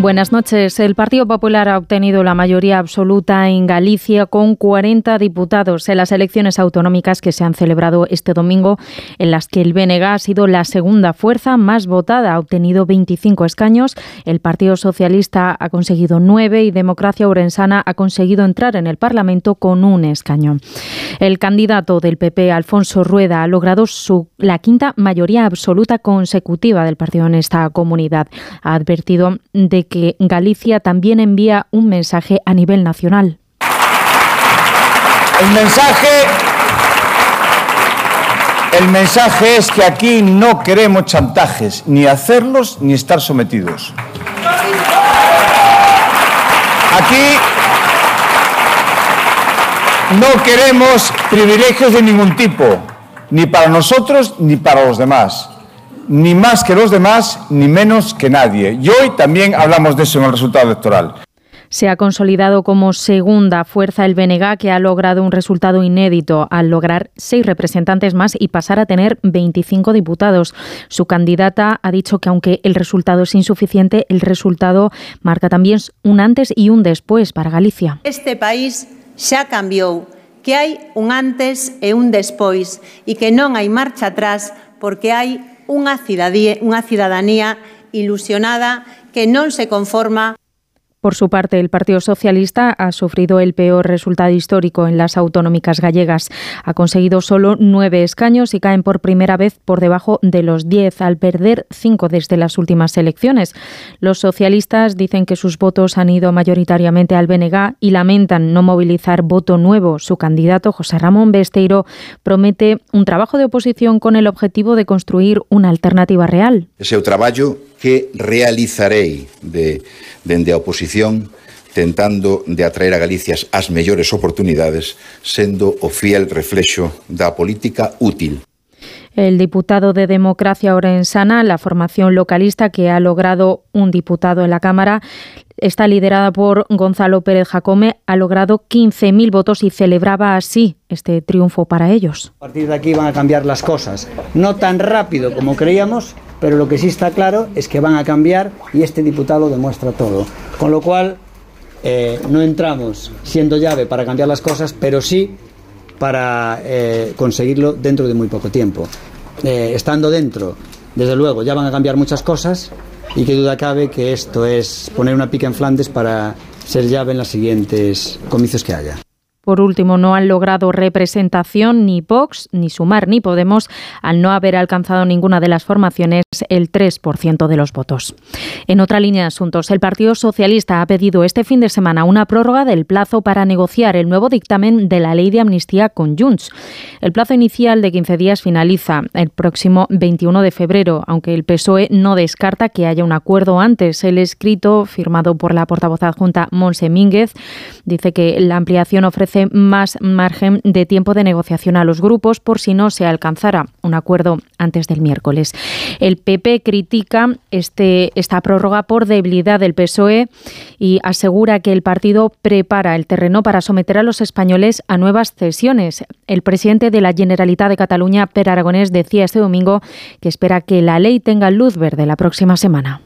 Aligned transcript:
Buenas 0.00 0.32
noches. 0.32 0.80
El 0.80 0.94
Partido 0.94 1.26
Popular 1.26 1.68
ha 1.68 1.76
obtenido 1.76 2.24
la 2.24 2.34
mayoría 2.34 2.78
absoluta 2.78 3.50
en 3.50 3.66
Galicia 3.66 4.24
con 4.24 4.56
40 4.56 5.18
diputados 5.18 5.90
en 5.90 5.98
las 5.98 6.10
elecciones 6.10 6.58
autonómicas 6.58 7.20
que 7.20 7.32
se 7.32 7.44
han 7.44 7.52
celebrado 7.52 8.06
este 8.08 8.32
domingo, 8.32 8.78
en 9.18 9.30
las 9.30 9.46
que 9.46 9.60
el 9.60 9.74
BNG 9.74 10.02
ha 10.02 10.18
sido 10.18 10.46
la 10.46 10.64
segunda 10.64 11.12
fuerza 11.12 11.58
más 11.58 11.86
votada. 11.86 12.32
Ha 12.32 12.38
obtenido 12.38 12.86
25 12.86 13.44
escaños. 13.44 13.94
El 14.24 14.40
Partido 14.40 14.78
Socialista 14.78 15.54
ha 15.60 15.68
conseguido 15.68 16.18
9 16.18 16.64
y 16.64 16.70
Democracia 16.70 17.28
Urensana 17.28 17.82
ha 17.84 17.92
conseguido 17.92 18.46
entrar 18.46 18.76
en 18.76 18.86
el 18.86 18.96
Parlamento 18.96 19.56
con 19.56 19.84
un 19.84 20.06
escaño. 20.06 20.56
El 21.18 21.38
candidato 21.38 22.00
del 22.00 22.16
PP, 22.16 22.52
Alfonso 22.52 23.04
Rueda, 23.04 23.42
ha 23.42 23.46
logrado 23.48 23.86
su, 23.86 24.28
la 24.38 24.60
quinta 24.60 24.94
mayoría 24.96 25.44
absoluta 25.44 25.98
consecutiva 25.98 26.86
del 26.86 26.96
partido 26.96 27.26
en 27.26 27.34
esta 27.34 27.68
comunidad. 27.68 28.28
Ha 28.62 28.74
advertido 28.76 29.36
de 29.52 29.89
que 29.90 30.16
Galicia 30.18 30.80
también 30.80 31.20
envía 31.20 31.66
un 31.70 31.88
mensaje 31.88 32.40
a 32.46 32.54
nivel 32.54 32.82
nacional. 32.84 33.38
El 35.40 35.50
mensaje 35.50 36.08
el 38.78 38.88
mensaje 38.88 39.56
es 39.56 39.70
que 39.70 39.84
aquí 39.84 40.22
no 40.22 40.62
queremos 40.62 41.04
chantajes, 41.04 41.82
ni 41.86 42.06
hacerlos 42.06 42.78
ni 42.80 42.94
estar 42.94 43.20
sometidos. 43.20 43.92
Aquí 46.96 47.36
no 50.20 50.42
queremos 50.44 51.12
privilegios 51.30 51.92
de 51.92 52.02
ningún 52.02 52.36
tipo, 52.36 52.64
ni 53.30 53.46
para 53.46 53.68
nosotros 53.68 54.34
ni 54.38 54.56
para 54.56 54.86
los 54.86 54.98
demás 54.98 55.49
ni 56.10 56.34
más 56.34 56.64
que 56.64 56.74
los 56.74 56.90
demás, 56.90 57.38
ni 57.50 57.68
menos 57.68 58.14
que 58.14 58.28
nadie. 58.28 58.76
Y 58.82 58.88
hoy 58.88 59.10
también 59.16 59.54
hablamos 59.54 59.96
de 59.96 60.02
eso 60.02 60.18
en 60.18 60.24
el 60.24 60.32
resultado 60.32 60.66
electoral. 60.66 61.14
Se 61.68 61.88
ha 61.88 61.94
consolidado 61.94 62.64
como 62.64 62.92
segunda 62.92 63.64
fuerza 63.64 64.04
el 64.04 64.16
BNG, 64.16 64.58
que 64.58 64.72
ha 64.72 64.80
logrado 64.80 65.22
un 65.22 65.30
resultado 65.30 65.84
inédito 65.84 66.48
al 66.50 66.68
lograr 66.68 67.12
seis 67.16 67.46
representantes 67.46 68.14
más 68.14 68.34
y 68.36 68.48
pasar 68.48 68.80
a 68.80 68.86
tener 68.86 69.20
25 69.22 69.92
diputados. 69.92 70.52
Su 70.88 71.06
candidata 71.06 71.78
ha 71.80 71.92
dicho 71.92 72.18
que 72.18 72.28
aunque 72.28 72.60
el 72.64 72.74
resultado 72.74 73.22
es 73.22 73.36
insuficiente, 73.36 74.04
el 74.08 74.20
resultado 74.20 74.90
marca 75.22 75.48
también 75.48 75.78
un 76.02 76.18
antes 76.18 76.52
y 76.56 76.70
un 76.70 76.82
después 76.82 77.32
para 77.32 77.50
Galicia. 77.50 78.00
Este 78.02 78.34
país 78.34 78.88
ya 79.16 79.44
cambió, 79.44 80.08
que 80.42 80.56
hay 80.56 80.80
un 80.96 81.12
antes 81.12 81.76
e 81.80 81.94
un 81.94 82.10
después 82.10 82.80
y 83.06 83.14
que 83.14 83.30
no 83.30 83.54
hay 83.54 83.68
marcha 83.68 84.06
atrás 84.06 84.54
porque 84.80 85.12
hay 85.12 85.49
unha 85.70 85.94
cidadanía, 86.02 86.58
unha 86.58 86.82
cidadanía 86.82 87.62
ilusionada 87.94 88.82
que 89.14 89.30
non 89.30 89.54
se 89.54 89.70
conforma 89.70 90.34
Por 91.00 91.14
su 91.14 91.30
parte, 91.30 91.58
el 91.58 91.70
Partido 91.70 91.98
Socialista 92.00 92.68
ha 92.70 92.92
sufrido 92.92 93.40
el 93.40 93.54
peor 93.54 93.86
resultado 93.88 94.28
histórico 94.32 94.86
en 94.86 94.98
las 94.98 95.16
autonómicas 95.16 95.80
gallegas. 95.80 96.28
Ha 96.62 96.74
conseguido 96.74 97.22
solo 97.22 97.56
nueve 97.58 98.02
escaños 98.02 98.52
y 98.52 98.60
caen 98.60 98.82
por 98.82 99.00
primera 99.00 99.38
vez 99.38 99.58
por 99.64 99.80
debajo 99.80 100.18
de 100.20 100.42
los 100.42 100.68
diez, 100.68 101.00
al 101.00 101.16
perder 101.16 101.66
cinco 101.70 102.08
desde 102.08 102.36
las 102.36 102.58
últimas 102.58 102.98
elecciones. 102.98 103.54
Los 104.00 104.18
socialistas 104.18 104.94
dicen 104.94 105.24
que 105.24 105.36
sus 105.36 105.56
votos 105.56 105.96
han 105.96 106.10
ido 106.10 106.32
mayoritariamente 106.32 107.14
al 107.14 107.26
BNG 107.26 107.76
y 107.80 107.92
lamentan 107.92 108.52
no 108.52 108.62
movilizar 108.62 109.22
voto 109.22 109.56
nuevo. 109.56 109.98
Su 110.00 110.18
candidato, 110.18 110.70
José 110.70 110.98
Ramón 110.98 111.32
Besteiro, 111.32 111.86
promete 112.22 112.76
un 112.92 113.06
trabajo 113.06 113.38
de 113.38 113.46
oposición 113.46 114.00
con 114.00 114.16
el 114.16 114.26
objetivo 114.26 114.76
de 114.76 114.84
construir 114.84 115.40
una 115.48 115.70
alternativa 115.70 116.26
real. 116.26 116.68
Ese 116.78 117.00
trabajo 117.00 117.56
que 117.80 118.10
realizarei 118.14 119.26
de, 119.40 119.82
dende 120.24 120.52
a 120.52 120.60
oposición 120.60 121.32
tentando 121.72 122.44
de 122.46 122.64
atraer 122.64 122.94
a 122.94 122.98
Galicia 122.98 123.38
as 123.50 123.70
mellores 123.70 124.12
oportunidades, 124.12 124.98
sendo 125.22 125.74
o 125.80 125.88
fiel 125.88 126.28
reflexo 126.28 126.92
da 127.08 127.32
política 127.32 127.94
útil. 128.02 128.42
El 129.16 129.38
diputado 129.38 129.92
de 129.92 130.06
Democracia 130.06 130.74
Orensana, 130.74 131.42
la 131.42 131.58
formación 131.58 132.14
localista 132.14 132.70
que 132.70 132.90
ha 132.90 133.00
logrado 133.00 133.64
un 133.72 133.90
diputado 133.90 134.44
en 134.44 134.50
la 134.50 134.60
Cámara, 134.60 135.02
está 135.56 135.88
liderada 135.88 136.32
por 136.32 136.66
Gonzalo 136.70 137.20
Pérez 137.22 137.48
Jacome, 137.48 138.00
ha 138.06 138.16
logrado 138.16 138.64
15.000 138.68 139.30
votos 139.30 139.62
y 139.62 139.70
celebraba 139.70 140.36
así 140.36 140.76
este 140.88 141.20
triunfo 141.22 141.66
para 141.66 141.90
ellos. 141.90 142.32
A 142.36 142.46
partir 142.46 142.68
de 142.68 142.74
aquí 142.74 142.94
van 142.94 143.06
a 143.06 143.12
cambiar 143.12 143.44
las 143.44 143.62
cosas, 143.62 144.08
no 144.34 144.56
tan 144.56 144.78
rápido 144.78 145.34
como 145.34 145.56
creíamos, 145.56 146.14
pero 146.40 146.56
lo 146.56 146.68
que 146.68 146.78
sí 146.78 146.88
está 146.88 147.10
claro 147.10 147.48
es 147.54 147.68
que 147.68 147.80
van 147.80 147.96
a 147.96 148.04
cambiar 148.04 148.52
y 148.72 148.82
este 148.82 149.02
diputado 149.02 149.48
demuestra 149.48 149.92
todo. 149.92 150.26
Con 150.58 150.70
lo 150.70 150.80
cual, 150.80 151.18
eh, 151.82 152.20
no 152.28 152.42
entramos 152.42 153.12
siendo 153.22 153.56
llave 153.56 153.86
para 153.86 154.04
cambiar 154.04 154.28
las 154.28 154.40
cosas, 154.40 154.74
pero 154.78 155.00
sí 155.00 155.36
para 155.98 156.60
eh, 156.64 157.12
conseguirlo 157.16 157.74
dentro 157.74 158.08
de 158.08 158.14
muy 158.14 158.28
poco 158.28 158.48
tiempo. 158.48 158.88
Eh, 159.42 159.72
estando 159.74 160.10
dentro, 160.10 160.56
desde 160.94 161.14
luego, 161.16 161.42
ya 161.42 161.54
van 161.54 161.66
a 161.66 161.70
cambiar 161.70 161.96
muchas 161.96 162.22
cosas 162.22 162.70
y 163.14 163.24
qué 163.24 163.34
duda 163.34 163.56
cabe 163.56 163.90
que 163.90 164.12
esto 164.12 164.46
es 164.46 164.90
poner 164.96 165.14
una 165.14 165.30
pica 165.30 165.46
en 165.46 165.54
Flandes 165.54 165.88
para 165.88 166.34
ser 166.66 166.88
llave 166.88 167.12
en 167.12 167.18
los 167.18 167.28
siguientes 167.28 168.18
comicios 168.28 168.64
que 168.64 168.74
haya. 168.74 169.09
Por 169.50 169.60
último, 169.60 169.98
no 169.98 170.14
han 170.14 170.28
logrado 170.28 170.70
representación 170.70 171.84
ni 171.84 172.02
Vox, 172.02 172.48
ni 172.52 172.70
Sumar, 172.70 173.08
ni 173.08 173.20
Podemos, 173.20 173.68
al 174.00 174.22
no 174.22 174.30
haber 174.30 174.54
alcanzado 174.54 175.04
ninguna 175.04 175.40
de 175.40 175.48
las 175.48 175.64
formaciones 175.64 176.22
el 176.48 176.70
3% 176.70 177.48
de 177.48 177.56
los 177.56 177.72
votos. 177.72 178.14
En 178.68 178.78
otra 178.78 179.00
línea 179.00 179.22
de 179.22 179.26
asuntos, 179.26 179.72
el 179.72 179.80
Partido 179.80 180.14
Socialista 180.14 180.80
ha 180.80 180.86
pedido 180.86 181.24
este 181.24 181.42
fin 181.42 181.58
de 181.58 181.68
semana 181.68 182.04
una 182.04 182.26
prórroga 182.26 182.64
del 182.64 182.84
plazo 182.84 183.22
para 183.22 183.44
negociar 183.44 183.96
el 183.96 184.08
nuevo 184.08 184.28
dictamen 184.28 184.88
de 184.88 185.00
la 185.00 185.16
ley 185.16 185.30
de 185.30 185.40
amnistía 185.40 185.88
con 185.88 186.16
Junts. 186.16 186.52
El 187.00 187.10
plazo 187.10 187.34
inicial 187.34 187.82
de 187.82 187.90
15 187.90 188.16
días 188.18 188.42
finaliza 188.42 189.02
el 189.14 189.30
próximo 189.30 189.88
21 189.90 190.42
de 190.42 190.52
febrero, 190.52 191.02
aunque 191.08 191.34
el 191.34 191.42
PSOE 191.42 191.88
no 191.90 192.14
descarta 192.14 192.68
que 192.68 192.86
haya 192.86 193.02
un 193.02 193.10
acuerdo 193.10 193.58
antes. 193.58 194.04
El 194.04 194.18
escrito, 194.18 194.84
firmado 194.84 195.34
por 195.34 195.52
la 195.54 195.66
portavoz 195.66 196.04
adjunta 196.04 196.46
Monse 196.52 196.88
Mínguez, 196.88 197.32
dice 197.84 198.12
que 198.12 198.38
la 198.38 198.54
ampliación 198.54 199.04
ofrece 199.04 199.39
más 199.50 199.98
margen 200.00 200.60
de 200.64 200.86
tiempo 200.86 201.14
de 201.14 201.24
negociación 201.24 201.76
a 201.76 201.84
los 201.84 202.00
grupos 202.00 202.40
por 202.40 202.58
si 202.58 202.74
no 202.74 202.90
se 202.90 203.06
alcanzara 203.06 203.66
un 203.82 203.94
acuerdo 203.94 204.38
antes 204.58 204.86
del 204.86 205.00
miércoles. 205.00 205.52
El 205.98 206.16
PP 206.16 206.62
critica 206.62 207.28
este, 207.50 208.12
esta 208.14 208.40
prórroga 208.40 208.84
por 208.84 209.06
debilidad 209.06 209.60
del 209.60 209.74
PSOE 209.74 210.28
y 210.78 211.00
asegura 211.02 211.60
que 211.60 211.72
el 211.72 211.82
partido 211.82 212.32
prepara 212.42 212.96
el 212.96 213.06
terreno 213.06 213.42
para 213.42 213.60
someter 213.60 213.98
a 213.98 214.02
los 214.02 214.20
españoles 214.20 214.82
a 214.88 214.98
nuevas 214.98 215.34
cesiones. 215.34 216.04
El 216.26 216.42
presidente 216.42 216.90
de 216.90 217.00
la 217.00 217.12
Generalitat 217.12 217.68
de 217.68 217.76
Cataluña, 217.76 218.26
Per 218.26 218.48
Aragonés, 218.48 218.92
decía 218.92 219.24
este 219.24 219.38
domingo 219.38 219.80
que 220.20 220.28
espera 220.28 220.60
que 220.60 220.82
la 220.82 220.98
ley 220.98 221.20
tenga 221.20 221.50
luz 221.50 221.76
verde 221.76 222.06
la 222.06 222.16
próxima 222.16 222.56
semana. 222.56 223.00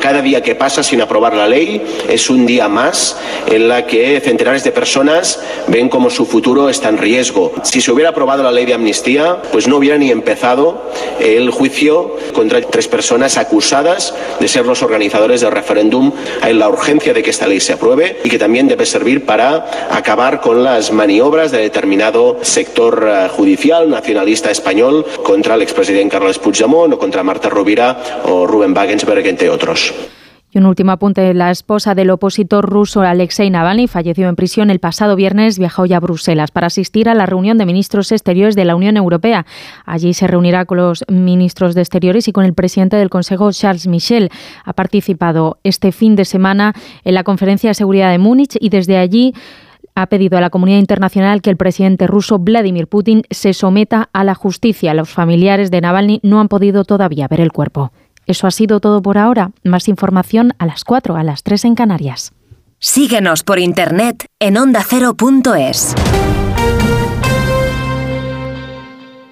Cada 0.00 0.22
día 0.22 0.42
que 0.42 0.54
pasa 0.54 0.82
sin 0.82 1.00
aprobar 1.00 1.34
la 1.34 1.46
ley 1.46 1.82
es 2.08 2.30
un 2.30 2.46
día 2.46 2.68
más 2.68 3.18
en 3.46 3.68
la 3.68 3.86
que 3.86 4.20
centenares 4.20 4.64
de 4.64 4.72
personas 4.72 5.40
ven 5.66 5.88
como 5.88 6.10
su 6.10 6.24
futuro 6.26 6.68
está 6.68 6.88
en 6.88 6.98
riesgo. 6.98 7.52
Si 7.62 7.80
se 7.80 7.92
hubiera 7.92 8.10
aprobado 8.10 8.42
la 8.42 8.50
ley 8.50 8.64
de 8.64 8.74
amnistía, 8.74 9.40
pues 9.52 9.68
no 9.68 9.76
hubiera 9.76 9.98
ni 9.98 10.10
empezado 10.10 10.90
el 11.20 11.50
juicio 11.50 12.16
contra 12.32 12.60
tres 12.62 12.88
personas 12.88 13.36
acusadas 13.36 14.14
de 14.38 14.48
ser 14.48 14.66
los 14.66 14.82
organizadores 14.82 15.42
del 15.42 15.52
referéndum. 15.52 16.12
Hay 16.40 16.54
la 16.54 16.68
urgencia 16.68 17.12
de 17.12 17.22
que 17.22 17.30
esta 17.30 17.46
ley 17.46 17.60
se 17.60 17.74
apruebe 17.74 18.20
y 18.24 18.30
que 18.30 18.38
también 18.38 18.68
debe 18.68 18.86
servir 18.86 19.26
para 19.26 19.88
acabar 19.90 20.40
con 20.40 20.64
las 20.64 20.92
maniobras 20.92 21.50
de 21.50 21.58
determinado 21.58 22.38
sector 22.42 23.06
eh, 23.06 23.28
judicial 23.28 23.90
nacionalista 23.90 24.50
español 24.50 25.04
contra 25.22 25.54
el 25.54 25.62
expresidente 25.62 26.10
Carlos 26.10 26.38
Puigdemont 26.38 26.94
o 26.94 26.98
contra 26.98 27.22
Marta 27.22 27.48
Rovira 27.48 28.22
o 28.24 28.46
Rubén 28.46 28.74
Wagensberg, 28.76 29.26
entre 29.26 29.50
otros. 29.50 29.89
Y 30.52 30.58
un 30.58 30.66
último 30.66 30.90
apunte. 30.90 31.32
La 31.32 31.52
esposa 31.52 31.94
del 31.94 32.10
opositor 32.10 32.68
ruso 32.68 33.02
Alexei 33.02 33.50
Navalny 33.50 33.86
falleció 33.86 34.28
en 34.28 34.34
prisión 34.34 34.70
el 34.70 34.80
pasado 34.80 35.14
viernes. 35.14 35.60
Viajó 35.60 35.86
ya 35.86 35.98
a 35.98 36.00
Bruselas 36.00 36.50
para 36.50 36.66
asistir 36.66 37.08
a 37.08 37.14
la 37.14 37.24
reunión 37.24 37.56
de 37.56 37.66
ministros 37.66 38.10
exteriores 38.10 38.56
de 38.56 38.64
la 38.64 38.74
Unión 38.74 38.96
Europea. 38.96 39.46
Allí 39.86 40.12
se 40.12 40.26
reunirá 40.26 40.64
con 40.64 40.78
los 40.78 41.04
ministros 41.08 41.76
de 41.76 41.82
Exteriores 41.82 42.26
y 42.26 42.32
con 42.32 42.44
el 42.44 42.54
presidente 42.54 42.96
del 42.96 43.10
Consejo, 43.10 43.52
Charles 43.52 43.86
Michel. 43.86 44.30
Ha 44.64 44.72
participado 44.72 45.58
este 45.62 45.92
fin 45.92 46.16
de 46.16 46.24
semana 46.24 46.74
en 47.04 47.14
la 47.14 47.22
Conferencia 47.22 47.70
de 47.70 47.74
Seguridad 47.74 48.10
de 48.10 48.18
Múnich 48.18 48.56
y 48.60 48.70
desde 48.70 48.98
allí 48.98 49.34
ha 49.94 50.06
pedido 50.06 50.38
a 50.38 50.40
la 50.40 50.50
comunidad 50.50 50.78
internacional 50.78 51.42
que 51.42 51.50
el 51.50 51.56
presidente 51.56 52.06
ruso 52.06 52.38
Vladimir 52.38 52.88
Putin 52.88 53.22
se 53.30 53.52
someta 53.52 54.08
a 54.12 54.24
la 54.24 54.34
justicia. 54.34 54.94
Los 54.94 55.10
familiares 55.10 55.70
de 55.70 55.80
Navalny 55.80 56.20
no 56.22 56.40
han 56.40 56.48
podido 56.48 56.84
todavía 56.84 57.28
ver 57.28 57.40
el 57.40 57.52
cuerpo. 57.52 57.92
Eso 58.30 58.46
ha 58.46 58.52
sido 58.52 58.78
todo 58.78 59.02
por 59.02 59.18
ahora. 59.18 59.50
Más 59.64 59.88
información 59.88 60.54
a 60.58 60.66
las 60.66 60.84
4, 60.84 61.16
a 61.16 61.24
las 61.24 61.42
3 61.42 61.64
en 61.64 61.74
Canarias. 61.74 62.30
Síguenos 62.78 63.42
por 63.42 63.58
internet 63.58 64.26
en 64.38 64.56
ondacero.es. 64.56 65.96